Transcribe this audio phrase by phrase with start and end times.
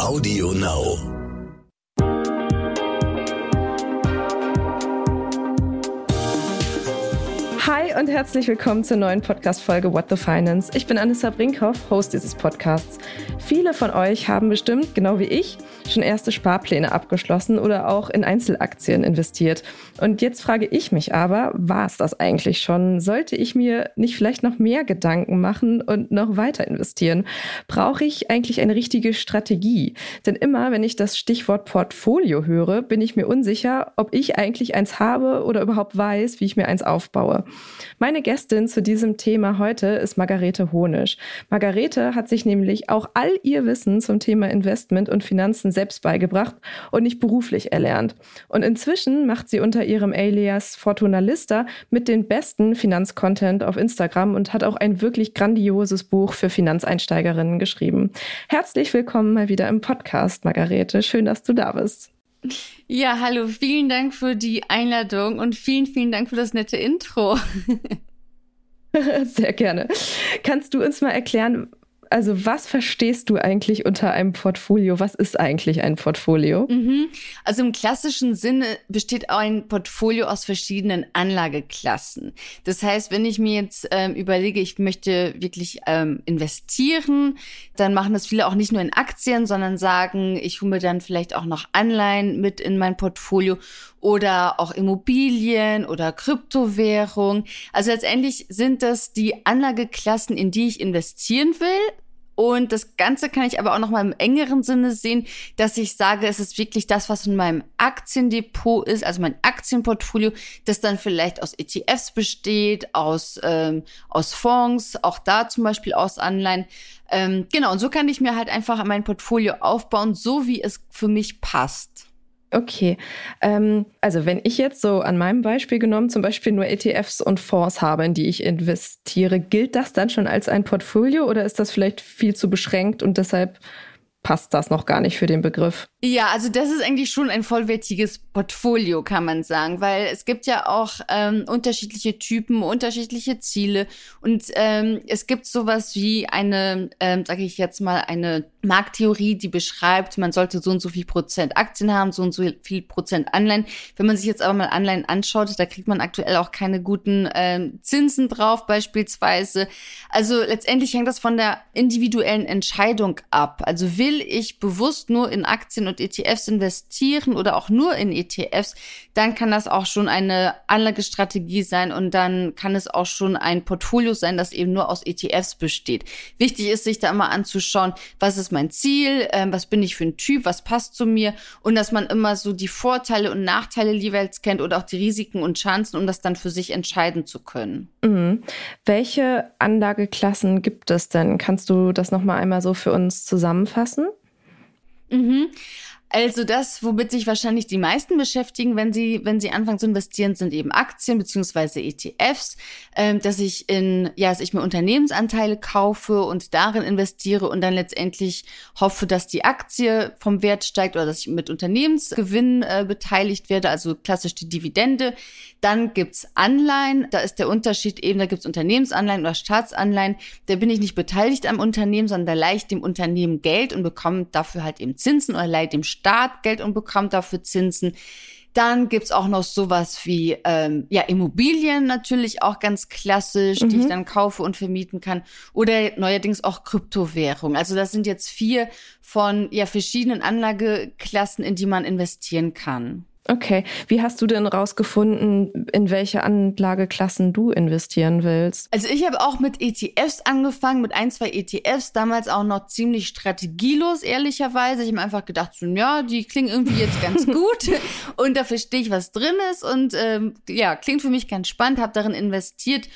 [0.00, 1.19] Audio Now.
[7.90, 10.70] Hi und herzlich willkommen zur neuen Podcast-Folge What the Finance.
[10.74, 12.98] Ich bin Anissa Brinkhoff, Host dieses Podcasts.
[13.38, 15.58] Viele von euch haben bestimmt, genau wie ich,
[15.88, 19.62] schon erste Sparpläne abgeschlossen oder auch in Einzelaktien investiert.
[20.00, 23.00] Und jetzt frage ich mich aber, war es das eigentlich schon?
[23.00, 27.26] Sollte ich mir nicht vielleicht noch mehr Gedanken machen und noch weiter investieren?
[27.66, 29.94] Brauche ich eigentlich eine richtige Strategie?
[30.26, 34.74] Denn immer, wenn ich das Stichwort Portfolio höre, bin ich mir unsicher, ob ich eigentlich
[34.74, 37.44] eins habe oder überhaupt weiß, wie ich mir eins aufbaue.
[37.98, 41.16] Meine Gästin zu diesem Thema heute ist Margarete Honisch.
[41.48, 46.56] Margarete hat sich nämlich auch all ihr Wissen zum Thema Investment und Finanzen selbst beigebracht
[46.90, 48.14] und nicht beruflich erlernt.
[48.48, 54.34] Und inzwischen macht sie unter ihrem Alias Fortuna Lista mit den besten Finanzcontent auf Instagram
[54.34, 58.10] und hat auch ein wirklich grandioses Buch für Finanzeinsteigerinnen geschrieben.
[58.48, 61.02] Herzlich willkommen mal wieder im Podcast, Margarete.
[61.02, 62.10] Schön, dass du da bist.
[62.86, 67.38] Ja, hallo, vielen Dank für die Einladung und vielen, vielen Dank für das nette Intro.
[69.24, 69.88] Sehr gerne.
[70.42, 71.70] Kannst du uns mal erklären,
[72.10, 74.98] also was verstehst du eigentlich unter einem Portfolio?
[74.98, 76.66] Was ist eigentlich ein Portfolio?
[76.68, 77.08] Mhm.
[77.44, 82.32] Also im klassischen Sinne besteht ein Portfolio aus verschiedenen Anlageklassen.
[82.64, 87.38] Das heißt, wenn ich mir jetzt ähm, überlege, ich möchte wirklich ähm, investieren,
[87.76, 91.00] dann machen das viele auch nicht nur in Aktien, sondern sagen, ich hole mir dann
[91.00, 93.56] vielleicht auch noch Anleihen mit in mein Portfolio
[94.00, 97.44] oder auch Immobilien oder Kryptowährung.
[97.72, 101.99] Also letztendlich sind das die Anlageklassen, in die ich investieren will.
[102.40, 105.98] Und das Ganze kann ich aber auch noch mal im engeren Sinne sehen, dass ich
[105.98, 110.32] sage, es ist wirklich das, was in meinem Aktiendepot ist, also mein Aktienportfolio,
[110.64, 116.16] das dann vielleicht aus ETFs besteht, aus, ähm, aus Fonds, auch da zum Beispiel aus
[116.16, 116.64] Anleihen.
[117.10, 120.80] Ähm, genau, und so kann ich mir halt einfach mein Portfolio aufbauen, so wie es
[120.88, 122.09] für mich passt.
[122.52, 122.96] Okay,
[123.40, 127.38] ähm, also wenn ich jetzt so an meinem Beispiel genommen zum Beispiel nur ETFs und
[127.38, 131.60] Fonds habe, in die ich investiere, gilt das dann schon als ein Portfolio oder ist
[131.60, 133.60] das vielleicht viel zu beschränkt und deshalb
[134.24, 135.89] passt das noch gar nicht für den Begriff?
[136.02, 140.46] Ja, also das ist eigentlich schon ein vollwertiges Portfolio, kann man sagen, weil es gibt
[140.46, 143.86] ja auch ähm, unterschiedliche Typen, unterschiedliche Ziele
[144.22, 149.48] und ähm, es gibt sowas wie eine, ähm, sage ich jetzt mal, eine Markttheorie, die
[149.48, 153.34] beschreibt, man sollte so und so viel Prozent Aktien haben, so und so viel Prozent
[153.34, 153.66] Anleihen.
[153.96, 157.28] Wenn man sich jetzt aber mal Anleihen anschaut, da kriegt man aktuell auch keine guten
[157.34, 159.68] ähm, Zinsen drauf beispielsweise.
[160.08, 163.62] Also letztendlich hängt das von der individuellen Entscheidung ab.
[163.64, 168.74] Also will ich bewusst nur in Aktien und ETFs investieren oder auch nur in ETFs,
[169.14, 173.64] dann kann das auch schon eine Anlagestrategie sein und dann kann es auch schon ein
[173.64, 176.04] Portfolio sein, das eben nur aus ETFs besteht.
[176.38, 180.04] Wichtig ist, sich da immer anzuschauen, was ist mein Ziel, äh, was bin ich für
[180.04, 183.92] ein Typ, was passt zu mir und dass man immer so die Vorteile und Nachteile
[183.92, 187.40] jeweils kennt oder auch die Risiken und Chancen, um das dann für sich entscheiden zu
[187.40, 187.88] können.
[188.02, 188.42] Mhm.
[188.84, 191.38] Welche Anlageklassen gibt es denn?
[191.38, 194.08] Kannst du das noch mal einmal so für uns zusammenfassen?
[195.10, 195.50] Mhm.
[196.12, 200.34] Also das, womit sich wahrscheinlich die meisten beschäftigen, wenn sie, wenn sie anfangen zu investieren,
[200.34, 202.56] sind eben Aktien beziehungsweise ETFs,
[202.96, 207.74] ähm, dass ich in, ja, dass ich mir Unternehmensanteile kaufe und darin investiere und dann
[207.74, 208.44] letztendlich
[208.80, 213.70] hoffe, dass die Aktie vom Wert steigt oder dass ich mit Unternehmensgewinn äh, beteiligt werde,
[213.70, 215.14] also klassisch die Dividende.
[215.60, 220.16] Dann gibt's Anleihen, da ist der Unterschied eben, da gibt's Unternehmensanleihen oder Staatsanleihen.
[220.46, 223.84] Da bin ich nicht beteiligt am Unternehmen, sondern da leihe ich dem Unternehmen Geld und
[223.84, 225.84] bekomme dafür halt eben Zinsen oder leihe dem
[226.42, 227.94] Geld und bekommt dafür Zinsen.
[228.52, 233.68] Dann gibt's auch noch sowas wie ähm, ja, Immobilien natürlich auch ganz klassisch, mhm.
[233.68, 233.88] die ich mhm.
[233.88, 235.22] dann kaufe und vermieten kann.
[235.52, 237.56] Oder neuerdings auch Kryptowährung.
[237.56, 238.68] Also das sind jetzt vier
[239.00, 243.04] von ja, verschiedenen Anlageklassen, in die man investieren kann.
[243.28, 243.64] Okay.
[243.86, 248.72] Wie hast du denn rausgefunden, in welche Anlageklassen du investieren willst?
[248.72, 253.06] Also ich habe auch mit ETFs angefangen, mit ein, zwei ETFs, damals auch noch ziemlich
[253.08, 254.82] strategielos, ehrlicherweise.
[254.82, 257.70] Ich habe einfach gedacht, so, ja, die klingen irgendwie jetzt ganz gut
[258.16, 261.78] und da verstehe ich, was drin ist und ähm, ja, klingt für mich ganz spannend,
[261.78, 262.88] habe darin investiert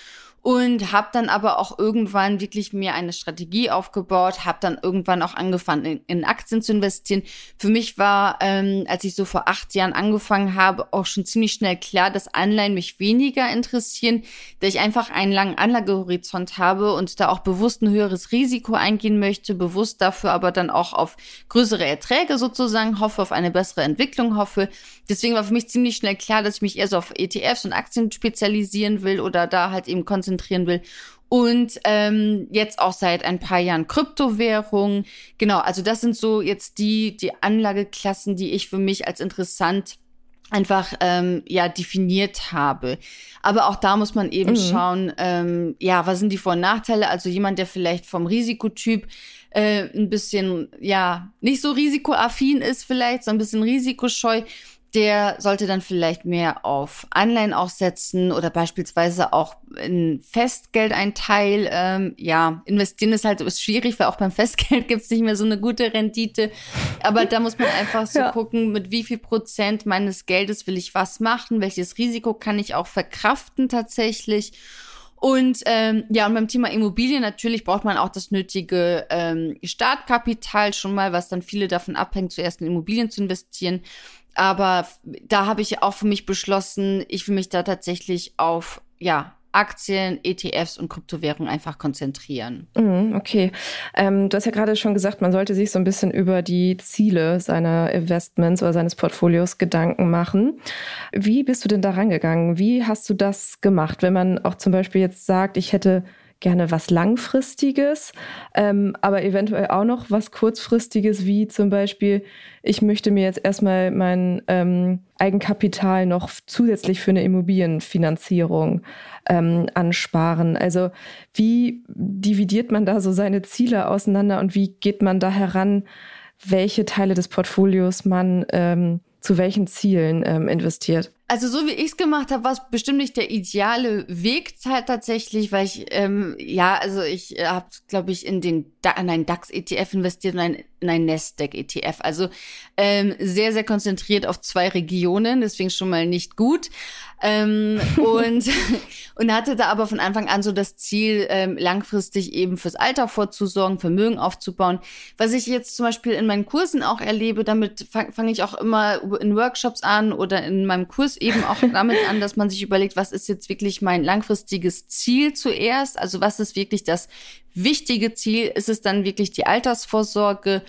[0.44, 5.32] und habe dann aber auch irgendwann wirklich mir eine Strategie aufgebaut, habe dann irgendwann auch
[5.32, 7.22] angefangen in, in, Aktien zu investieren.
[7.56, 11.54] Für mich war, ähm, als ich so vor acht Jahren angefangen habe, auch schon ziemlich
[11.54, 14.22] schnell klar, dass Anleihen mich weniger interessieren,
[14.60, 19.18] da ich einfach einen langen Anlagehorizont habe und da auch bewusst ein höheres Risiko eingehen
[19.18, 21.16] möchte, bewusst dafür aber dann auch auf
[21.48, 24.68] größere Erträge sozusagen hoffe, auf eine bessere Entwicklung hoffe.
[25.08, 27.72] Deswegen war für mich ziemlich schnell klar, dass ich mich eher so auf ETFs und
[27.72, 30.33] Aktien spezialisieren will oder da halt eben konzentrieren
[30.66, 30.82] will.
[31.28, 35.04] und ähm, jetzt auch seit ein paar Jahren Kryptowährungen.
[35.38, 39.96] Genau, also das sind so jetzt die, die Anlageklassen, die ich für mich als interessant
[40.50, 42.98] einfach ähm, ja definiert habe.
[43.42, 44.56] Aber auch da muss man eben mhm.
[44.56, 47.08] schauen, ähm, ja, was sind die Vor- und Nachteile?
[47.08, 49.08] Also jemand, der vielleicht vom Risikotyp
[49.50, 54.42] äh, ein bisschen ja nicht so risikoaffin ist, vielleicht so ein bisschen risikoscheu,
[54.94, 61.14] der sollte dann vielleicht mehr auf Anleihen auch setzen oder beispielsweise auch in Festgeld ein
[61.14, 61.68] Teil.
[61.70, 65.44] Ähm, ja, investieren ist halt ist schwierig, weil auch beim Festgeld gibt's nicht mehr so
[65.44, 66.52] eine gute Rendite.
[67.02, 68.30] Aber da muss man einfach so ja.
[68.30, 72.74] gucken, mit wie viel Prozent meines Geldes will ich was machen, welches Risiko kann ich
[72.74, 74.52] auch verkraften tatsächlich.
[75.16, 80.74] Und ähm, ja, und beim Thema Immobilien natürlich braucht man auch das nötige ähm, Startkapital
[80.74, 83.80] schon mal, was dann viele davon abhängt, zuerst in Immobilien zu investieren.
[84.34, 84.86] Aber
[85.22, 90.18] da habe ich auch für mich beschlossen, ich will mich da tatsächlich auf, ja, Aktien,
[90.24, 92.66] ETFs und Kryptowährungen einfach konzentrieren.
[92.76, 93.52] Mhm, okay.
[93.94, 96.76] Ähm, du hast ja gerade schon gesagt, man sollte sich so ein bisschen über die
[96.78, 100.60] Ziele seiner Investments oder seines Portfolios Gedanken machen.
[101.12, 102.58] Wie bist du denn da rangegangen?
[102.58, 106.04] Wie hast du das gemacht, wenn man auch zum Beispiel jetzt sagt, ich hätte
[106.44, 108.12] gerne was Langfristiges,
[108.54, 112.22] ähm, aber eventuell auch noch was Kurzfristiges, wie zum Beispiel,
[112.62, 118.82] ich möchte mir jetzt erstmal mein ähm, Eigenkapital noch zusätzlich für eine Immobilienfinanzierung
[119.26, 120.58] ähm, ansparen.
[120.58, 120.90] Also
[121.32, 125.84] wie dividiert man da so seine Ziele auseinander und wie geht man da heran,
[126.44, 131.10] welche Teile des Portfolios man ähm, zu welchen Zielen ähm, investiert?
[131.26, 135.52] Also so wie ich es gemacht habe, war es bestimmt nicht der ideale Weg tatsächlich,
[135.52, 139.48] weil ich ähm, ja, also ich äh, habe, glaube ich, in den in einen DAX
[139.48, 141.96] ETF investiert und ein, in einen Nasdaq ETF.
[142.00, 142.28] Also
[142.76, 146.68] ähm, sehr sehr konzentriert auf zwei Regionen, deswegen schon mal nicht gut.
[147.22, 148.48] Ähm, und
[149.16, 153.08] und hatte da aber von Anfang an so das Ziel, ähm, langfristig eben fürs Alter
[153.08, 154.80] vorzusorgen, Vermögen aufzubauen.
[155.16, 158.54] Was ich jetzt zum Beispiel in meinen Kursen auch erlebe, damit fange fang ich auch
[158.54, 162.62] immer in Workshops an oder in meinem Kurs eben auch damit an, dass man sich
[162.62, 165.98] überlegt, was ist jetzt wirklich mein langfristiges Ziel zuerst?
[165.98, 167.08] Also was ist wirklich das
[167.54, 168.50] wichtige Ziel?
[168.54, 170.62] Ist es dann wirklich die Altersvorsorge?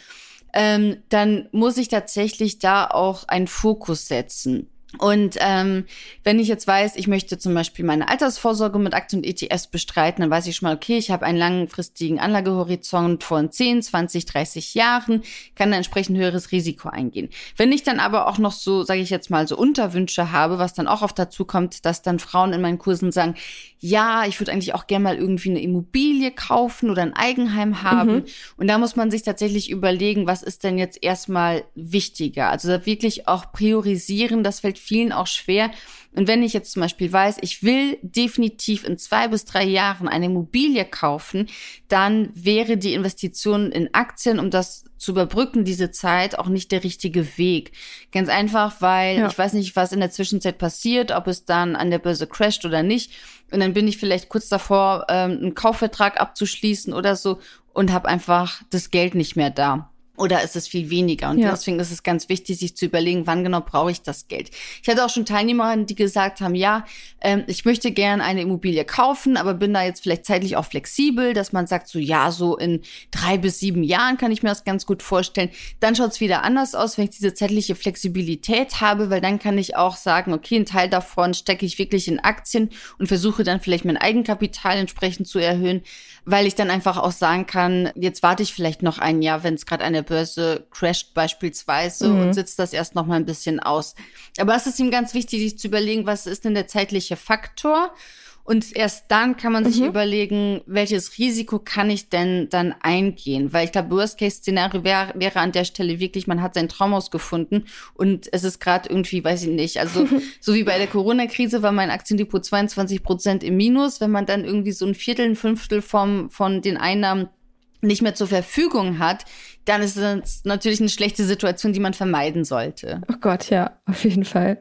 [0.54, 4.70] Ähm, dann muss ich tatsächlich da auch einen Fokus setzen.
[4.98, 5.86] Und ähm,
[6.24, 10.22] wenn ich jetzt weiß, ich möchte zum Beispiel meine Altersvorsorge mit Aktien und ETFs bestreiten,
[10.22, 14.74] dann weiß ich schon mal, okay, ich habe einen langfristigen Anlagehorizont von 10, 20, 30
[14.74, 15.24] Jahren,
[15.56, 17.30] kann da entsprechend höheres Risiko eingehen.
[17.58, 20.74] Wenn ich dann aber auch noch so, sage ich jetzt mal, so Unterwünsche habe, was
[20.74, 23.36] dann auch oft dazu kommt, dass dann Frauen in meinen Kursen sagen,
[23.80, 28.16] ja, ich würde eigentlich auch gerne mal irgendwie eine Immobilie kaufen oder ein Eigenheim haben.
[28.16, 28.26] Mhm.
[28.58, 32.50] Und da muss man sich tatsächlich überlegen, was ist denn jetzt erstmal wichtiger?
[32.50, 35.72] Also wirklich auch priorisieren, das fällt vielen auch schwer.
[36.16, 40.08] Und wenn ich jetzt zum Beispiel weiß, ich will definitiv in zwei bis drei Jahren
[40.08, 41.48] eine Immobilie kaufen,
[41.90, 46.84] dann wäre die Investition in Aktien, um das zu überbrücken, diese Zeit, auch nicht der
[46.84, 47.74] richtige Weg.
[48.14, 49.28] Ganz einfach, weil ja.
[49.28, 52.64] ich weiß nicht, was in der Zwischenzeit passiert, ob es dann an der Börse crasht
[52.64, 53.12] oder nicht.
[53.52, 57.40] Und dann bin ich vielleicht kurz davor, ähm, einen Kaufvertrag abzuschließen oder so
[57.74, 59.92] und habe einfach das Geld nicht mehr da.
[60.18, 61.30] Oder ist es viel weniger?
[61.30, 61.52] Und ja.
[61.52, 64.52] deswegen ist es ganz wichtig, sich zu überlegen, wann genau brauche ich das Geld.
[64.82, 66.86] Ich hatte auch schon Teilnehmerinnen, die gesagt haben, ja,
[67.22, 71.34] ähm, ich möchte gerne eine Immobilie kaufen, aber bin da jetzt vielleicht zeitlich auch flexibel,
[71.34, 72.82] dass man sagt, so ja, so in
[73.12, 75.50] drei bis sieben Jahren kann ich mir das ganz gut vorstellen.
[75.80, 79.58] Dann schaut es wieder anders aus, wenn ich diese zeitliche Flexibilität habe, weil dann kann
[79.58, 83.60] ich auch sagen, okay, ein Teil davon stecke ich wirklich in Aktien und versuche dann
[83.60, 85.82] vielleicht mein Eigenkapital entsprechend zu erhöhen,
[86.26, 89.56] weil ich dann einfach auch sagen kann, jetzt warte ich vielleicht noch ein Jahr, wenn
[89.56, 92.22] es gerade eine Börse crasht beispielsweise mhm.
[92.22, 93.96] und sitzt das erst noch mal ein bisschen aus.
[94.38, 97.92] Aber es ist ihm ganz wichtig, sich zu überlegen, was ist denn der zeitliche Faktor?
[98.46, 99.88] Und erst dann kann man sich mhm.
[99.88, 103.52] überlegen, welches Risiko kann ich denn dann eingehen?
[103.54, 107.66] Weil ich glaube, Worst-Case-Szenario wäre wäre an der Stelle wirklich, man hat sein Traumhaus gefunden
[107.96, 110.08] und es ist gerade irgendwie, weiß ich nicht, also
[110.40, 114.00] so wie bei der Corona-Krise war mein Aktiendepot 22 Prozent im Minus.
[114.00, 117.30] Wenn man dann irgendwie so ein Viertel, ein Fünftel vom, von den Einnahmen
[117.82, 119.26] nicht mehr zur Verfügung hat,
[119.66, 123.02] dann ist das natürlich eine schlechte Situation, die man vermeiden sollte.
[123.12, 124.60] Oh Gott, ja, auf jeden Fall.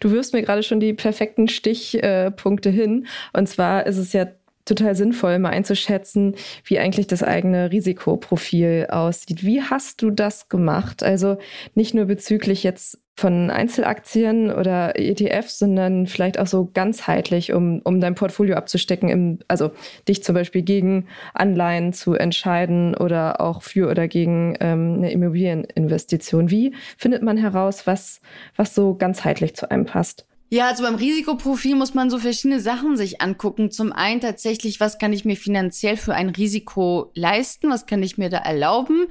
[0.00, 3.06] Du wirfst mir gerade schon die perfekten Stichpunkte hin.
[3.32, 4.26] Und zwar ist es ja
[4.64, 9.44] total sinnvoll, mal einzuschätzen, wie eigentlich das eigene Risikoprofil aussieht.
[9.44, 11.02] Wie hast du das gemacht?
[11.02, 11.38] Also
[11.74, 18.00] nicht nur bezüglich jetzt von Einzelaktien oder ETFs, sondern vielleicht auch so ganzheitlich, um, um
[18.00, 19.70] dein Portfolio abzustecken, im, also
[20.08, 26.50] dich zum Beispiel gegen Anleihen zu entscheiden oder auch für oder gegen ähm, eine Immobilieninvestition.
[26.50, 28.20] Wie findet man heraus, was,
[28.56, 30.26] was so ganzheitlich zu einem passt?
[30.52, 33.70] Ja, also beim Risikoprofil muss man so verschiedene Sachen sich angucken.
[33.70, 37.70] Zum einen tatsächlich, was kann ich mir finanziell für ein Risiko leisten?
[37.70, 39.06] Was kann ich mir da erlauben?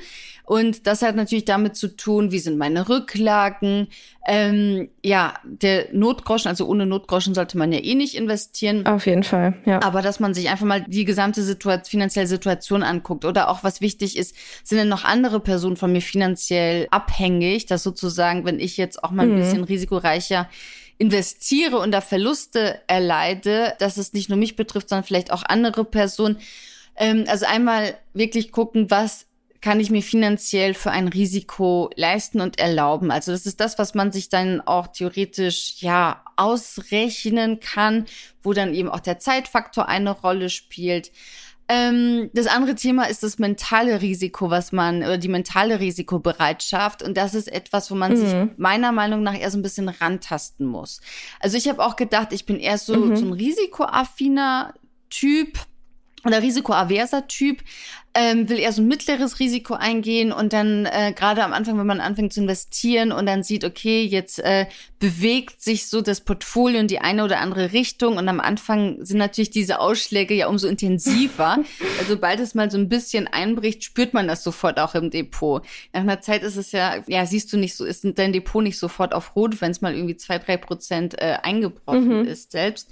[0.46, 3.88] Und das hat natürlich damit zu tun, wie sind meine Rücklagen?
[4.28, 8.86] Ähm, ja, der Notgroschen, also ohne Notgroschen sollte man ja eh nicht investieren.
[8.86, 9.82] Auf jeden Fall, ja.
[9.82, 13.82] Aber dass man sich einfach mal die gesamte Situation, finanzielle Situation anguckt oder auch was
[13.82, 18.78] wichtig ist, sind denn noch andere Personen von mir finanziell abhängig, dass sozusagen, wenn ich
[18.78, 19.40] jetzt auch mal ein mhm.
[19.40, 20.48] bisschen risikoreicher
[21.02, 25.84] investiere und da Verluste erleide, dass es nicht nur mich betrifft, sondern vielleicht auch andere
[25.84, 26.38] Personen.
[26.96, 29.26] Ähm, also einmal wirklich gucken, was
[29.62, 33.10] kann ich mir finanziell für ein Risiko leisten und erlauben.
[33.10, 38.06] Also das ist das, was man sich dann auch theoretisch ja ausrechnen kann,
[38.44, 41.12] wo dann eben auch der Zeitfaktor eine Rolle spielt.
[41.74, 47.02] Ähm, das andere Thema ist das mentale Risiko, was man, oder die mentale Risikobereitschaft.
[47.02, 48.16] Und das ist etwas, wo man mhm.
[48.18, 51.00] sich meiner Meinung nach eher so ein bisschen rantasten muss.
[51.40, 53.16] Also ich habe auch gedacht, ich bin eher so, mhm.
[53.16, 54.74] so ein risikoaffiner
[55.10, 55.60] Typ
[56.26, 57.64] oder risikoaverser Typ,
[58.14, 61.88] ähm, will eher so ein mittleres Risiko eingehen und dann äh, gerade am Anfang, wenn
[61.88, 64.66] man anfängt zu investieren und dann sieht, okay, jetzt äh,
[65.00, 69.18] bewegt sich so das Portfolio in die eine oder andere Richtung und am Anfang sind
[69.18, 71.60] natürlich diese Ausschläge ja umso intensiver.
[72.00, 75.66] also sobald es mal so ein bisschen einbricht, spürt man das sofort auch im Depot.
[75.94, 78.78] Nach einer Zeit ist es ja, ja, siehst du nicht so, ist dein Depot nicht
[78.78, 82.26] sofort auf Rot, wenn es mal irgendwie zwei, drei Prozent äh, eingebrochen mhm.
[82.26, 82.90] ist selbst.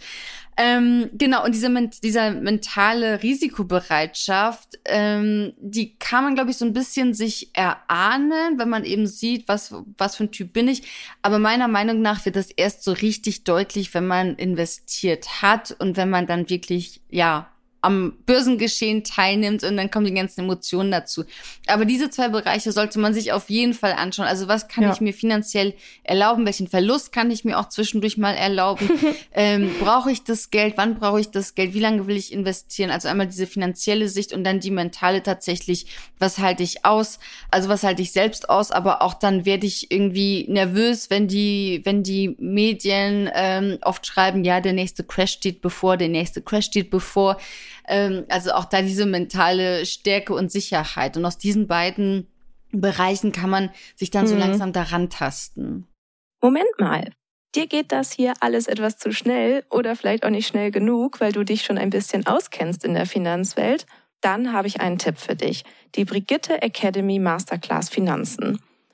[0.62, 1.70] Ähm, genau, und diese,
[2.04, 8.68] dieser mentale Risikobereitschaft, ähm, die kann man, glaube ich, so ein bisschen sich erahnen, wenn
[8.68, 10.84] man eben sieht, was, was für ein Typ bin ich.
[11.22, 15.96] Aber meiner Meinung nach wird das erst so richtig deutlich, wenn man investiert hat und
[15.96, 17.50] wenn man dann wirklich, ja,
[17.82, 21.24] am Börsengeschehen teilnimmt und dann kommen die ganzen Emotionen dazu.
[21.68, 24.28] Aber diese zwei Bereiche sollte man sich auf jeden Fall anschauen.
[24.28, 24.92] Also was kann ja.
[24.92, 26.46] ich mir finanziell erlauben?
[26.46, 28.90] Welchen Verlust kann ich mir auch zwischendurch mal erlauben?
[29.34, 30.74] ähm, brauche ich das Geld?
[30.76, 31.74] Wann brauche ich das Geld?
[31.74, 32.92] Wie lange will ich investieren?
[32.92, 35.86] Also einmal diese finanzielle Sicht und dann die mentale tatsächlich.
[36.18, 37.20] Was halte ich aus?
[37.50, 38.72] Also was halte ich selbst aus?
[38.72, 44.44] Aber auch dann werde ich irgendwie nervös, wenn die, wenn die Medien ähm, oft schreiben,
[44.44, 47.38] ja, der nächste Crash steht bevor, der nächste Crash steht bevor.
[47.90, 51.18] Ähm, also auch da diese mentale Stärke und Sicherheit.
[51.18, 52.28] Und aus diesen beiden
[52.72, 54.30] Bereichen kann man sich dann mhm.
[54.30, 55.88] so langsam daran tasten.
[56.42, 57.12] Moment mal.
[57.56, 61.32] Dir geht das hier alles etwas zu schnell oder vielleicht auch nicht schnell genug, weil
[61.32, 63.88] du dich schon ein bisschen auskennst in der Finanzwelt.
[64.22, 65.64] Dann habe ich einen Tipp für dich.
[65.96, 68.60] Die Brigitte Academy Masterclass Finanzen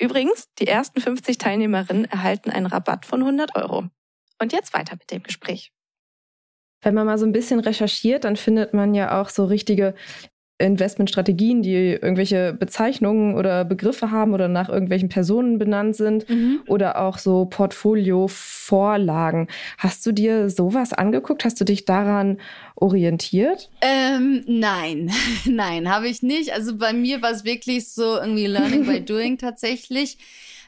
[0.00, 3.84] Übrigens, die ersten 50 Teilnehmerinnen erhalten einen Rabatt von 100 Euro.
[4.40, 5.72] Und jetzt weiter mit dem Gespräch.
[6.82, 9.94] Wenn man mal so ein bisschen recherchiert, dann findet man ja auch so richtige
[10.60, 16.60] Investmentstrategien, die irgendwelche Bezeichnungen oder Begriffe haben oder nach irgendwelchen Personen benannt sind mhm.
[16.66, 19.48] oder auch so Portfolio-Vorlagen.
[19.78, 21.44] Hast du dir sowas angeguckt?
[21.44, 22.38] Hast du dich daran
[22.74, 23.70] orientiert?
[23.80, 25.10] Ähm, nein,
[25.46, 26.52] nein, habe ich nicht.
[26.52, 30.18] Also bei mir war es wirklich so irgendwie Learning by Doing tatsächlich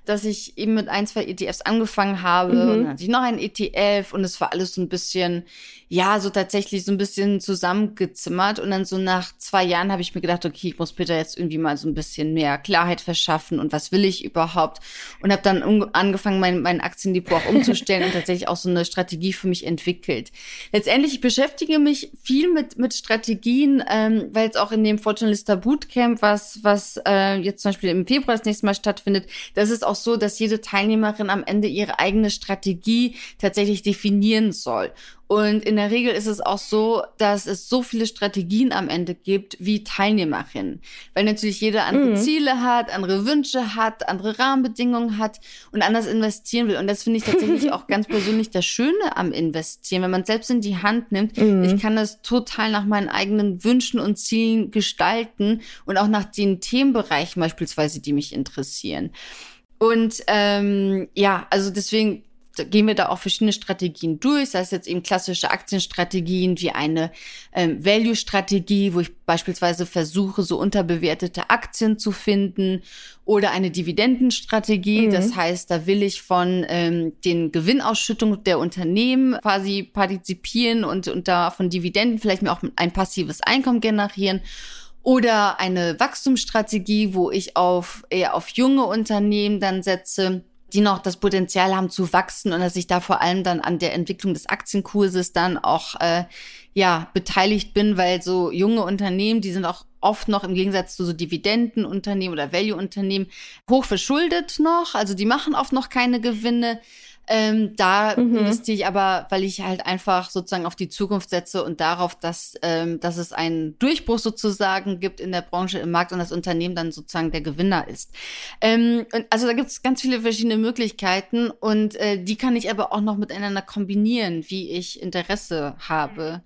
[0.04, 2.60] dass ich eben mit ein, zwei ETFs angefangen habe mhm.
[2.60, 5.44] und dann hatte ich noch ein ETF und es war alles so ein bisschen,
[5.88, 10.14] ja, so tatsächlich so ein bisschen zusammengezimmert und dann so nach zwei Jahren habe ich
[10.14, 13.60] mir gedacht, okay, ich muss bitte jetzt irgendwie mal so ein bisschen mehr Klarheit verschaffen
[13.60, 14.80] und was will ich überhaupt
[15.22, 19.32] und habe dann angefangen, mein, mein Aktiendepot auch umzustellen und tatsächlich auch so eine Strategie
[19.32, 20.32] für mich entwickelt.
[20.72, 25.32] Letztendlich, ich beschäftige mich viel mit, mit Strategien, ähm, weil jetzt auch in dem Fortune
[25.56, 29.84] Bootcamp, was, was äh, jetzt zum Beispiel im Februar das nächste Mal stattfindet, das ist
[29.84, 34.92] auch auch so, dass jede Teilnehmerin am Ende ihre eigene Strategie tatsächlich definieren soll.
[35.32, 39.14] Und in der Regel ist es auch so, dass es so viele Strategien am Ende
[39.14, 40.82] gibt wie Teilnehmerinnen.
[41.14, 42.16] Weil natürlich jeder andere mhm.
[42.16, 46.76] Ziele hat, andere Wünsche hat, andere Rahmenbedingungen hat und anders investieren will.
[46.76, 50.50] Und das finde ich tatsächlich auch ganz persönlich das Schöne am Investieren, wenn man selbst
[50.50, 51.38] in die Hand nimmt.
[51.38, 51.64] Mhm.
[51.64, 56.60] Ich kann das total nach meinen eigenen Wünschen und Zielen gestalten und auch nach den
[56.60, 59.12] Themenbereichen beispielsweise, die mich interessieren.
[59.82, 62.22] Und ähm, ja, also deswegen
[62.70, 67.10] gehen wir da auch verschiedene Strategien durch, sei es jetzt eben klassische Aktienstrategien wie eine
[67.52, 72.82] ähm, Value-Strategie, wo ich beispielsweise versuche, so unterbewertete Aktien zu finden
[73.24, 75.08] oder eine Dividendenstrategie.
[75.08, 75.10] Mhm.
[75.10, 81.26] Das heißt, da will ich von ähm, den Gewinnausschüttungen der Unternehmen quasi partizipieren und, und
[81.26, 84.42] da von Dividenden vielleicht mir auch ein passives Einkommen generieren.
[85.02, 91.18] Oder eine Wachstumsstrategie, wo ich auf eher auf junge Unternehmen dann setze die noch das
[91.18, 94.46] Potenzial haben zu wachsen und dass ich da vor allem dann an der Entwicklung des
[94.46, 96.24] Aktienkurses dann auch äh,
[96.72, 101.04] ja beteiligt bin, weil so junge Unternehmen, die sind auch oft noch im Gegensatz zu
[101.04, 103.26] so Dividendenunternehmen oder Value-Unternehmen
[103.70, 106.80] hoch verschuldet noch, also die machen oft noch keine Gewinne.
[107.28, 108.36] Ähm, da mhm.
[108.36, 112.54] investiere ich aber, weil ich halt einfach sozusagen auf die Zukunft setze und darauf, dass,
[112.62, 116.74] ähm, dass es einen Durchbruch sozusagen gibt in der Branche, im Markt und das Unternehmen
[116.74, 118.10] dann sozusagen der Gewinner ist.
[118.60, 122.70] Ähm, und also da gibt es ganz viele verschiedene Möglichkeiten und äh, die kann ich
[122.70, 126.42] aber auch noch miteinander kombinieren, wie ich Interesse habe.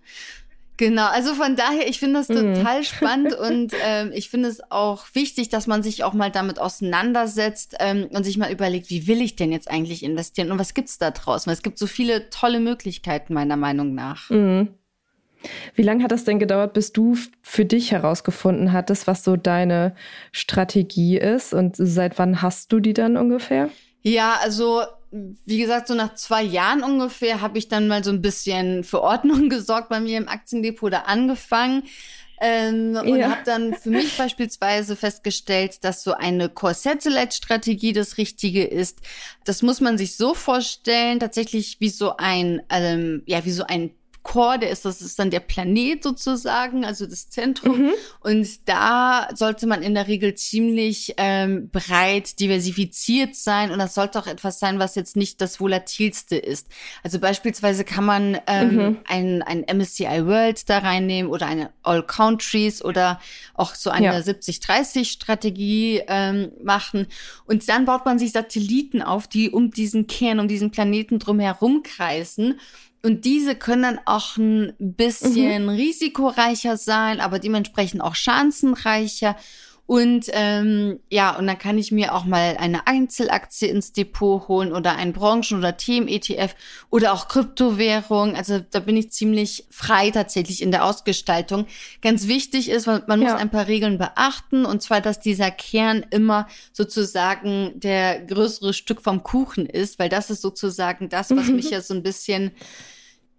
[0.76, 2.54] Genau, also von daher, ich finde das mhm.
[2.54, 6.58] total spannend und ähm, ich finde es auch wichtig, dass man sich auch mal damit
[6.58, 10.74] auseinandersetzt ähm, und sich mal überlegt, wie will ich denn jetzt eigentlich investieren und was
[10.74, 11.46] gibt's da draußen?
[11.46, 14.28] Weil es gibt so viele tolle Möglichkeiten meiner Meinung nach.
[14.30, 14.68] Mhm.
[15.74, 19.94] Wie lange hat das denn gedauert, bis du für dich herausgefunden hattest, was so deine
[20.32, 23.70] Strategie ist und seit wann hast du die dann ungefähr?
[24.02, 28.22] Ja, also wie gesagt, so nach zwei Jahren ungefähr habe ich dann mal so ein
[28.22, 31.84] bisschen für Ordnung gesorgt bei mir im Aktiendepot da angefangen.
[32.38, 33.00] Ähm, ja.
[33.00, 39.00] Und habe dann für mich beispielsweise festgestellt, dass so eine Core-Satellite-Strategie das Richtige ist.
[39.44, 43.90] Das muss man sich so vorstellen, tatsächlich wie so ein, ähm, ja, wie so ein
[44.26, 47.78] Core, der ist, das ist dann der Planet sozusagen, also das Zentrum.
[47.78, 47.90] Mhm.
[48.20, 53.70] Und da sollte man in der Regel ziemlich ähm, breit diversifiziert sein.
[53.70, 56.66] Und das sollte auch etwas sein, was jetzt nicht das volatilste ist.
[57.04, 58.98] Also beispielsweise kann man ähm, mhm.
[59.06, 63.20] ein, ein MSCI World da reinnehmen oder eine All Countries oder
[63.54, 64.18] auch so eine ja.
[64.18, 67.06] 70-30-Strategie ähm, machen.
[67.46, 71.38] Und dann baut man sich Satelliten auf, die um diesen Kern, um diesen Planeten drum
[71.38, 72.58] herum kreisen.
[73.02, 75.68] Und diese können dann auch ein bisschen mhm.
[75.68, 79.36] risikoreicher sein, aber dementsprechend auch chancenreicher.
[79.86, 84.72] Und ähm, ja, und dann kann ich mir auch mal eine Einzelaktie ins Depot holen
[84.72, 86.56] oder einen Branchen- oder Themen-ETF
[86.90, 88.34] oder auch Kryptowährung.
[88.34, 91.66] Also da bin ich ziemlich frei tatsächlich in der Ausgestaltung.
[92.02, 93.30] Ganz wichtig ist, man, man ja.
[93.30, 94.66] muss ein paar Regeln beachten.
[94.66, 100.30] Und zwar, dass dieser Kern immer sozusagen der größere Stück vom Kuchen ist, weil das
[100.30, 102.50] ist sozusagen das, was mich ja so ein bisschen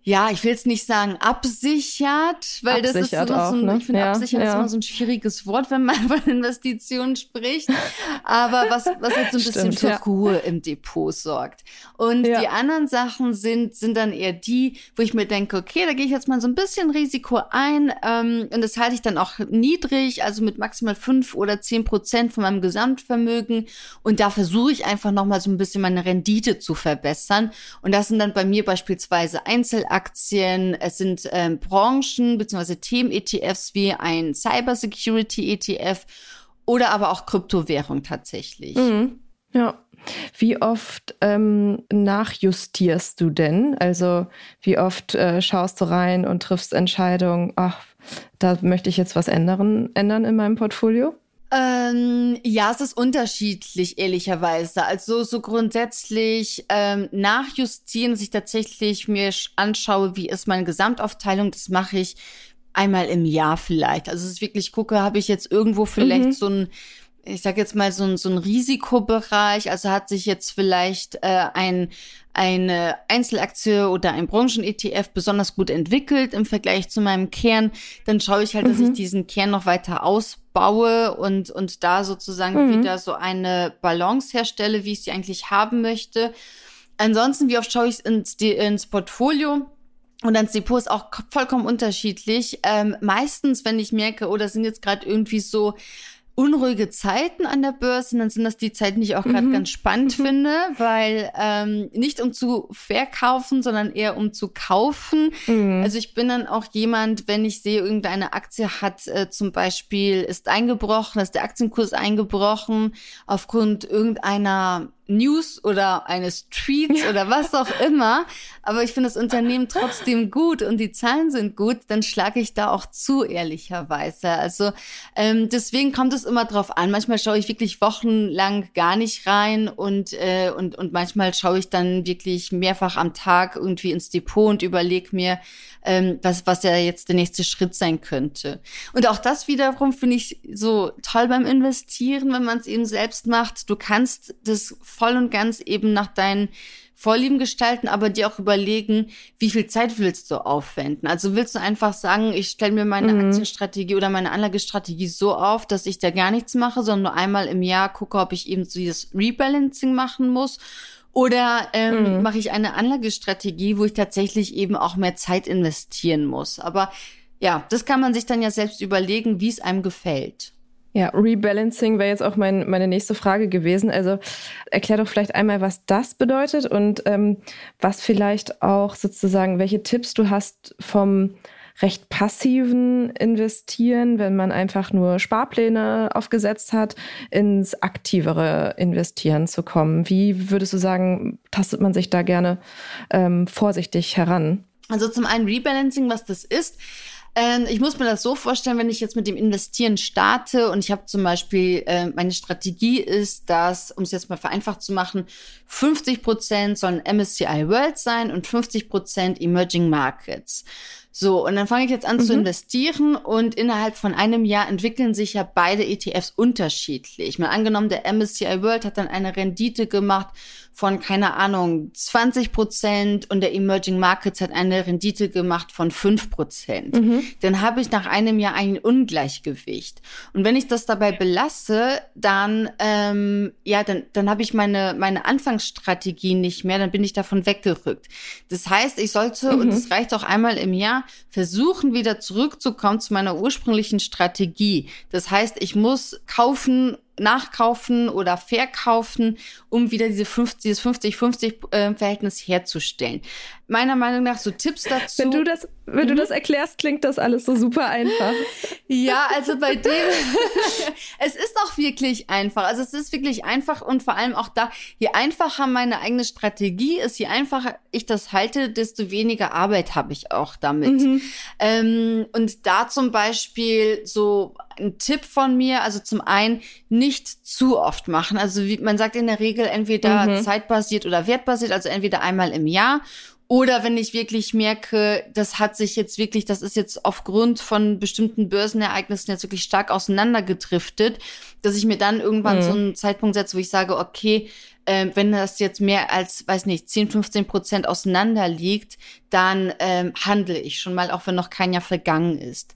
[0.08, 3.66] ja, ich will es nicht sagen absichert, weil absichert das ist immer auch, so ein,
[3.66, 3.78] ne?
[3.78, 4.48] ich finde ja, absichern ja.
[4.48, 7.70] ist immer so ein schwieriges Wort, wenn man von Investitionen spricht.
[8.24, 9.98] Aber was, was halt so ein bisschen Stimmt, für ja.
[9.98, 11.66] Ruhe im Depot sorgt.
[11.98, 15.92] Und die anderen Sachen sind, sind dann eher die, wo ich mir denke, okay, da
[15.92, 19.18] gehe ich jetzt mal so ein bisschen Risiko ein ähm, und das halte ich dann
[19.18, 23.66] auch niedrig, also mit maximal fünf oder zehn Prozent von meinem Gesamtvermögen.
[24.04, 27.52] Und da versuche ich einfach nochmal so ein bisschen meine Rendite zu verbessern.
[27.82, 32.76] Und das sind dann bei mir beispielsweise Einzelaktien Aktien, es sind ähm, Branchen bzw.
[32.76, 36.06] Themen-ETFs wie ein Cybersecurity-ETF
[36.68, 38.76] oder aber auch Kryptowährung tatsächlich.
[38.76, 39.22] Mhm.
[39.54, 39.80] Ja.
[40.38, 43.76] Wie oft ähm, nachjustierst du denn?
[43.80, 44.28] Also
[44.62, 47.84] wie oft äh, schaust du rein und triffst Entscheidungen, ach,
[48.38, 51.16] da möchte ich jetzt was ändern, ändern in meinem Portfolio?
[51.50, 54.84] Ähm, ja, es ist unterschiedlich, ehrlicherweise.
[54.84, 61.70] Also so grundsätzlich ähm, nachjustieren, dass ich tatsächlich mir anschaue, wie ist meine Gesamtaufteilung, das
[61.70, 62.18] mache ich
[62.74, 64.10] einmal im Jahr vielleicht.
[64.10, 66.32] Also es ist wirklich gucke, habe ich jetzt irgendwo vielleicht mhm.
[66.34, 66.68] so ein
[67.28, 71.48] ich sage jetzt mal so ein, so ein Risikobereich, also hat sich jetzt vielleicht äh,
[71.54, 71.90] ein
[72.38, 77.72] eine Einzelaktie oder ein Branchen-ETF besonders gut entwickelt im Vergleich zu meinem Kern,
[78.06, 78.94] dann schaue ich halt, dass ich mhm.
[78.94, 82.78] diesen Kern noch weiter ausbaue und, und da sozusagen mhm.
[82.78, 86.32] wieder so eine Balance herstelle, wie ich sie eigentlich haben möchte.
[86.98, 89.66] Ansonsten, wie oft schaue ich ins, ins Portfolio?
[90.24, 92.60] Und ans Depot ist auch vollkommen unterschiedlich.
[92.64, 95.76] Ähm, meistens, wenn ich merke, oh, das sind jetzt gerade irgendwie so
[96.38, 99.54] unruhige Zeiten an der Börse, dann sind das die Zeiten, die ich auch gerade mhm.
[99.54, 100.24] ganz spannend mhm.
[100.24, 105.32] finde, weil ähm, nicht um zu verkaufen, sondern eher um zu kaufen.
[105.48, 105.82] Mhm.
[105.84, 110.22] Also ich bin dann auch jemand, wenn ich sehe, irgendeine Aktie hat äh, zum Beispiel
[110.22, 112.94] ist eingebrochen, ist der Aktienkurs eingebrochen
[113.26, 117.10] aufgrund irgendeiner News oder eines Tweets ja.
[117.10, 118.26] oder was auch immer,
[118.62, 122.54] aber ich finde das Unternehmen trotzdem gut und die Zahlen sind gut, dann schlage ich
[122.54, 124.30] da auch zu, ehrlicherweise.
[124.30, 124.72] Also
[125.16, 126.92] ähm, deswegen kommt es immer drauf an.
[126.92, 131.70] Manchmal schaue ich wirklich wochenlang gar nicht rein und, äh, und, und manchmal schaue ich
[131.70, 135.40] dann wirklich mehrfach am Tag irgendwie ins Depot und überlege mir,
[135.88, 138.60] ähm, was, was ja jetzt der nächste Schritt sein könnte.
[138.94, 143.26] Und auch das wiederum finde ich so toll beim Investieren, wenn man es eben selbst
[143.26, 143.70] macht.
[143.70, 146.50] Du kannst das voll und ganz eben nach deinen
[147.00, 151.08] Vorlieben gestalten, aber dir auch überlegen, wie viel Zeit willst du aufwenden.
[151.08, 153.28] Also willst du einfach sagen, ich stelle mir meine mhm.
[153.28, 157.46] Aktienstrategie oder meine Anlagestrategie so auf, dass ich da gar nichts mache, sondern nur einmal
[157.46, 160.58] im Jahr gucke, ob ich eben so dieses Rebalancing machen muss
[161.14, 162.22] oder ähm, mhm.
[162.24, 166.60] mache ich eine Anlagestrategie, wo ich tatsächlich eben auch mehr Zeit investieren muss?
[166.60, 166.92] Aber
[167.40, 170.54] ja, das kann man sich dann ja selbst überlegen, wie es einem gefällt.
[170.98, 173.92] Ja, Rebalancing wäre jetzt auch mein, meine nächste Frage gewesen.
[173.92, 174.18] Also
[174.72, 177.38] erklär doch vielleicht einmal, was das bedeutet und ähm,
[177.80, 181.36] was vielleicht auch sozusagen, welche Tipps du hast vom
[181.84, 186.96] recht passiven Investieren, wenn man einfach nur Sparpläne aufgesetzt hat,
[187.30, 190.10] ins aktivere Investieren zu kommen.
[190.10, 192.58] Wie würdest du sagen, tastet man sich da gerne
[193.12, 194.64] ähm, vorsichtig heran?
[194.90, 196.80] Also zum einen Rebalancing, was das ist.
[197.40, 200.80] Ähm, ich muss mir das so vorstellen, wenn ich jetzt mit dem Investieren starte und
[200.80, 204.92] ich habe zum Beispiel, äh, meine Strategie ist, dass, um es jetzt mal vereinfacht zu
[204.92, 205.28] machen,
[205.68, 210.66] 50 Prozent sollen MSCI World sein und 50 Prozent Emerging Markets.
[211.12, 212.22] So, und dann fange ich jetzt an mhm.
[212.22, 217.38] zu investieren und innerhalb von einem Jahr entwickeln sich ja beide ETFs unterschiedlich.
[217.38, 220.28] Mal angenommen, der MSCI World hat dann eine Rendite gemacht
[220.78, 226.30] von, keine Ahnung, 20 Prozent und der Emerging Markets hat eine Rendite gemacht von 5
[226.30, 226.94] Prozent.
[226.96, 227.24] Mhm.
[227.42, 230.04] Dann habe ich nach einem Jahr ein Ungleichgewicht.
[230.34, 235.26] Und wenn ich das dabei belasse, dann, ähm, ja, dann, dann habe ich meine, meine
[235.26, 238.06] Anfangsstrategie nicht mehr, dann bin ich davon weggerückt.
[238.50, 239.62] Das heißt, ich sollte, mhm.
[239.62, 244.90] und es reicht auch einmal im Jahr, versuchen, wieder zurückzukommen zu meiner ursprünglichen Strategie.
[245.10, 249.38] Das heißt, ich muss kaufen nachkaufen oder verkaufen,
[249.70, 253.22] um wieder diese 50, dieses 50-50-Verhältnis äh, herzustellen.
[253.70, 255.24] Meiner Meinung nach so Tipps dazu.
[255.24, 256.10] Wenn du das, wenn mhm.
[256.10, 258.32] du das erklärst, klingt das alles so super einfach.
[258.88, 259.92] ja, also bei dem,
[261.20, 262.64] es ist auch wirklich einfach.
[262.64, 267.00] Also es ist wirklich einfach und vor allem auch da, je einfacher meine eigene Strategie
[267.00, 271.02] ist, je einfacher ich das halte, desto weniger Arbeit habe ich auch damit.
[271.02, 271.22] Mhm.
[271.60, 277.80] Ähm, und da zum Beispiel so ein Tipp von mir, also zum einen nicht zu
[277.80, 278.38] oft machen.
[278.38, 280.44] Also wie, man sagt in der Regel entweder mhm.
[280.44, 283.02] zeitbasiert oder wertbasiert, also entweder einmal im Jahr
[283.48, 288.00] oder wenn ich wirklich merke, das hat sich jetzt wirklich, das ist jetzt aufgrund von
[288.00, 291.20] bestimmten Börsenereignissen jetzt wirklich stark auseinandergedriftet,
[291.62, 292.62] dass ich mir dann irgendwann mhm.
[292.62, 294.50] so einen Zeitpunkt setze, wo ich sage, okay,
[294.88, 298.98] äh, wenn das jetzt mehr als, weiß nicht, 10, 15 Prozent auseinander liegt,
[299.30, 302.74] dann ähm, handle ich schon mal, auch wenn noch kein Jahr vergangen ist.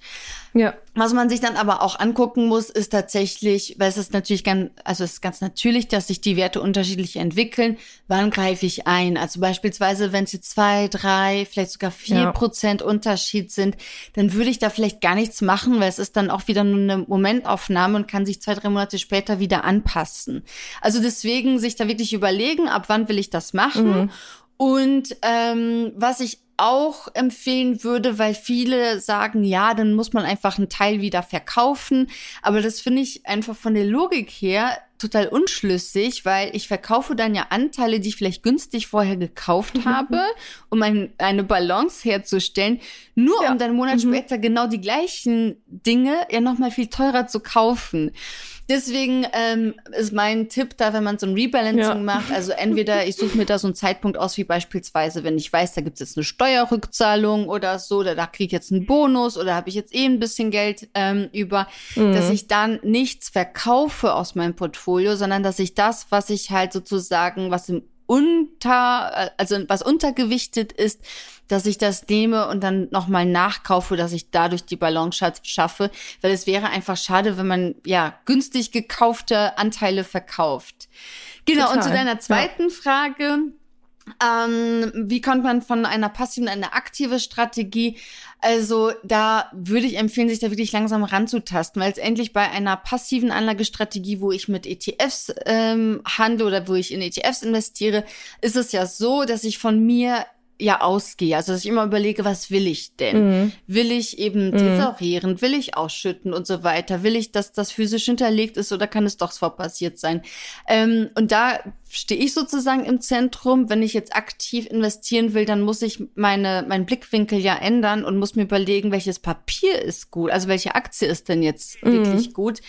[0.53, 0.73] Ja.
[0.93, 4.71] Was man sich dann aber auch angucken muss, ist tatsächlich, weil es ist natürlich ganz,
[4.83, 7.77] also es ist ganz natürlich, dass sich die Werte unterschiedlich entwickeln.
[8.09, 9.15] Wann greife ich ein?
[9.15, 12.31] Also beispielsweise, wenn es jetzt zwei, drei, vielleicht sogar vier ja.
[12.33, 13.77] Prozent Unterschied sind,
[14.13, 16.81] dann würde ich da vielleicht gar nichts machen, weil es ist dann auch wieder nur
[16.81, 20.43] eine Momentaufnahme und kann sich zwei, drei Monate später wieder anpassen.
[20.81, 24.01] Also deswegen sich da wirklich überlegen, ab wann will ich das machen.
[24.01, 24.09] Mhm.
[24.57, 30.59] Und ähm, was ich auch empfehlen würde, weil viele sagen, ja, dann muss man einfach
[30.59, 32.07] einen Teil wieder verkaufen.
[32.43, 37.33] Aber das finde ich einfach von der Logik her total unschlüssig, weil ich verkaufe dann
[37.33, 39.85] ja Anteile, die ich vielleicht günstig vorher gekauft mhm.
[39.85, 40.21] habe,
[40.69, 42.79] um ein, eine Balance herzustellen,
[43.15, 43.51] nur ja.
[43.51, 44.13] um dann einen Monat mhm.
[44.13, 48.11] später genau die gleichen Dinge ja nochmal viel teurer zu kaufen.
[48.69, 51.95] Deswegen ähm, ist mein Tipp da, wenn man so ein Rebalancing ja.
[51.95, 55.51] macht, also entweder ich suche mir da so einen Zeitpunkt aus, wie beispielsweise, wenn ich
[55.51, 58.85] weiß, da gibt es jetzt eine Steuerrückzahlung oder so, oder da kriege ich jetzt einen
[58.85, 62.13] Bonus oder habe ich jetzt eh ein bisschen Geld ähm, über, mhm.
[62.13, 66.73] dass ich dann nichts verkaufe aus meinem Portfolio, sondern dass ich das, was ich halt
[66.73, 70.99] sozusagen, was im unter, äh, also was untergewichtet ist,
[71.47, 76.31] dass ich das nehme und dann nochmal nachkaufe, dass ich dadurch die Balance schaffe, weil
[76.31, 80.89] es wäre einfach schade, wenn man ja günstig gekaufte Anteile verkauft.
[81.45, 81.77] Genau, Total.
[81.77, 82.69] und zu deiner zweiten ja.
[82.69, 83.37] Frage,
[84.23, 87.97] Ähm, wie kommt man von einer passiven in eine aktive Strategie?
[88.39, 92.77] Also da würde ich empfehlen, sich da wirklich langsam ranzutasten, weil es endlich bei einer
[92.77, 98.03] passiven Anlagestrategie, wo ich mit ETFs ähm, handle oder wo ich in ETFs investiere,
[98.41, 100.25] ist es ja so, dass ich von mir
[100.61, 101.35] ja ausgehe.
[101.35, 103.29] Also dass ich immer überlege, was will ich denn?
[103.29, 103.51] Mhm.
[103.67, 105.41] Will ich eben mhm.
[105.41, 107.03] Will ich ausschütten und so weiter?
[107.03, 110.21] Will ich, dass das physisch hinterlegt ist oder kann es doch zwar passiert sein?
[110.67, 113.69] Ähm, und da stehe ich sozusagen im Zentrum.
[113.69, 118.17] Wenn ich jetzt aktiv investieren will, dann muss ich meine, meinen Blickwinkel ja ändern und
[118.17, 121.91] muss mir überlegen, welches Papier ist gut, also welche Aktie ist denn jetzt mhm.
[121.91, 122.61] wirklich gut.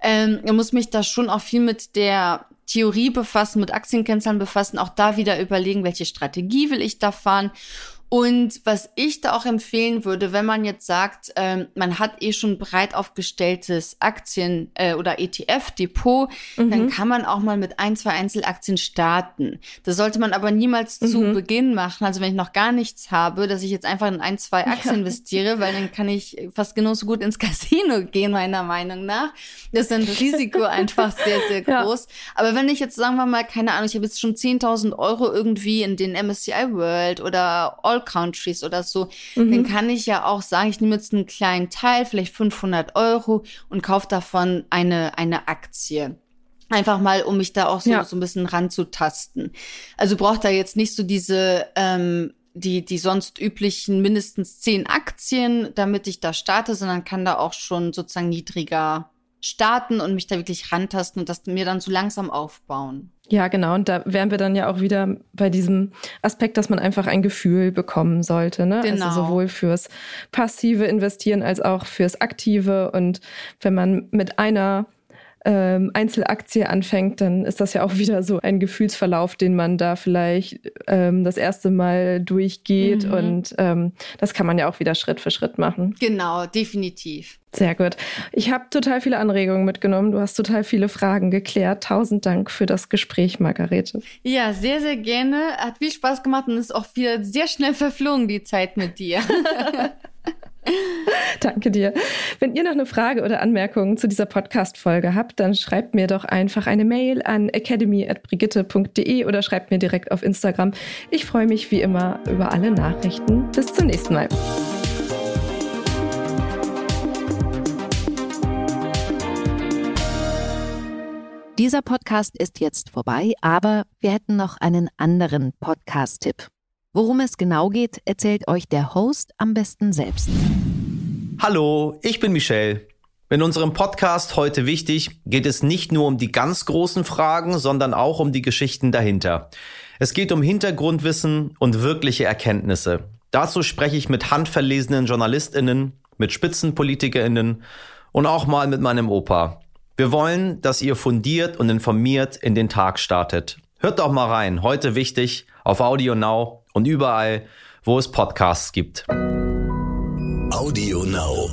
[0.00, 4.78] Ähm, ich muss mich da schon auch viel mit der Theorie befassen, mit Aktienkennzahlen befassen,
[4.78, 7.50] auch da wieder überlegen, welche Strategie will ich da fahren
[8.12, 12.32] und was ich da auch empfehlen würde, wenn man jetzt sagt, ähm, man hat eh
[12.32, 16.70] schon breit aufgestelltes Aktien- äh, oder ETF-Depot, mhm.
[16.70, 19.60] dann kann man auch mal mit ein, zwei Einzelaktien starten.
[19.84, 21.06] Das sollte man aber niemals mhm.
[21.06, 22.04] zu Beginn machen.
[22.04, 24.94] Also wenn ich noch gar nichts habe, dass ich jetzt einfach in ein, zwei Aktien
[24.94, 24.98] ja.
[24.98, 29.32] investiere, weil dann kann ich fast genauso gut ins Casino gehen, meiner Meinung nach.
[29.70, 32.06] Das ist ein Risiko einfach sehr, sehr groß.
[32.08, 32.14] Ja.
[32.34, 35.32] Aber wenn ich jetzt, sagen wir mal, keine Ahnung, ich habe jetzt schon 10.000 Euro
[35.32, 39.50] irgendwie in den MSCI World oder All Countries oder so, mhm.
[39.52, 43.44] dann kann ich ja auch sagen, ich nehme jetzt einen kleinen Teil, vielleicht 500 Euro
[43.68, 46.16] und kaufe davon eine, eine Aktie.
[46.68, 48.04] Einfach mal, um mich da auch so, ja.
[48.04, 49.52] so ein bisschen ranzutasten.
[49.96, 55.70] Also braucht da jetzt nicht so diese, ähm, die, die sonst üblichen mindestens zehn Aktien,
[55.74, 59.10] damit ich da starte, sondern kann da auch schon sozusagen niedriger
[59.40, 63.12] starten und mich da wirklich rantasten und das mir dann so langsam aufbauen.
[63.28, 63.74] Ja, genau.
[63.74, 67.22] Und da wären wir dann ja auch wieder bei diesem Aspekt, dass man einfach ein
[67.22, 68.66] Gefühl bekommen sollte.
[68.66, 68.78] Ne?
[68.78, 69.06] Also genau.
[69.06, 69.88] Also sowohl fürs
[70.32, 72.90] passive Investieren als auch fürs aktive.
[72.90, 73.20] Und
[73.60, 74.86] wenn man mit einer
[75.44, 79.96] ähm, Einzelaktie anfängt, dann ist das ja auch wieder so ein Gefühlsverlauf, den man da
[79.96, 83.06] vielleicht ähm, das erste Mal durchgeht.
[83.06, 83.12] Mhm.
[83.12, 85.94] Und ähm, das kann man ja auch wieder Schritt für Schritt machen.
[85.98, 87.38] Genau, definitiv.
[87.52, 87.96] Sehr gut.
[88.32, 90.12] Ich habe total viele Anregungen mitgenommen.
[90.12, 91.82] Du hast total viele Fragen geklärt.
[91.82, 94.02] Tausend Dank für das Gespräch, Margarete.
[94.22, 95.56] Ja, sehr, sehr gerne.
[95.56, 99.20] Hat viel Spaß gemacht und ist auch wieder sehr schnell verflogen, die Zeit mit dir.
[101.40, 101.92] Danke dir.
[102.38, 106.24] Wenn ihr noch eine Frage oder Anmerkung zu dieser Podcast-Folge habt, dann schreibt mir doch
[106.24, 110.72] einfach eine Mail an academy.brigitte.de oder schreibt mir direkt auf Instagram.
[111.10, 113.50] Ich freue mich wie immer über alle Nachrichten.
[113.52, 114.28] Bis zum nächsten Mal.
[121.58, 126.48] Dieser Podcast ist jetzt vorbei, aber wir hätten noch einen anderen Podcast-Tipp.
[126.92, 130.28] Worum es genau geht, erzählt euch der Host am besten selbst.
[131.38, 132.80] Hallo, ich bin Michelle.
[133.28, 137.94] In unserem Podcast heute wichtig geht es nicht nur um die ganz großen Fragen, sondern
[137.94, 139.50] auch um die Geschichten dahinter.
[140.00, 143.04] Es geht um Hintergrundwissen und wirkliche Erkenntnisse.
[143.30, 147.62] Dazu spreche ich mit handverlesenen Journalistinnen, mit Spitzenpolitikerinnen
[148.10, 149.60] und auch mal mit meinem Opa.
[149.96, 153.58] Wir wollen, dass ihr fundiert und informiert in den Tag startet.
[153.78, 154.62] Hört doch mal rein.
[154.62, 157.46] Heute wichtig auf Audio Now und überall,
[157.84, 159.06] wo es Podcasts gibt.
[160.52, 161.50] Audio Now.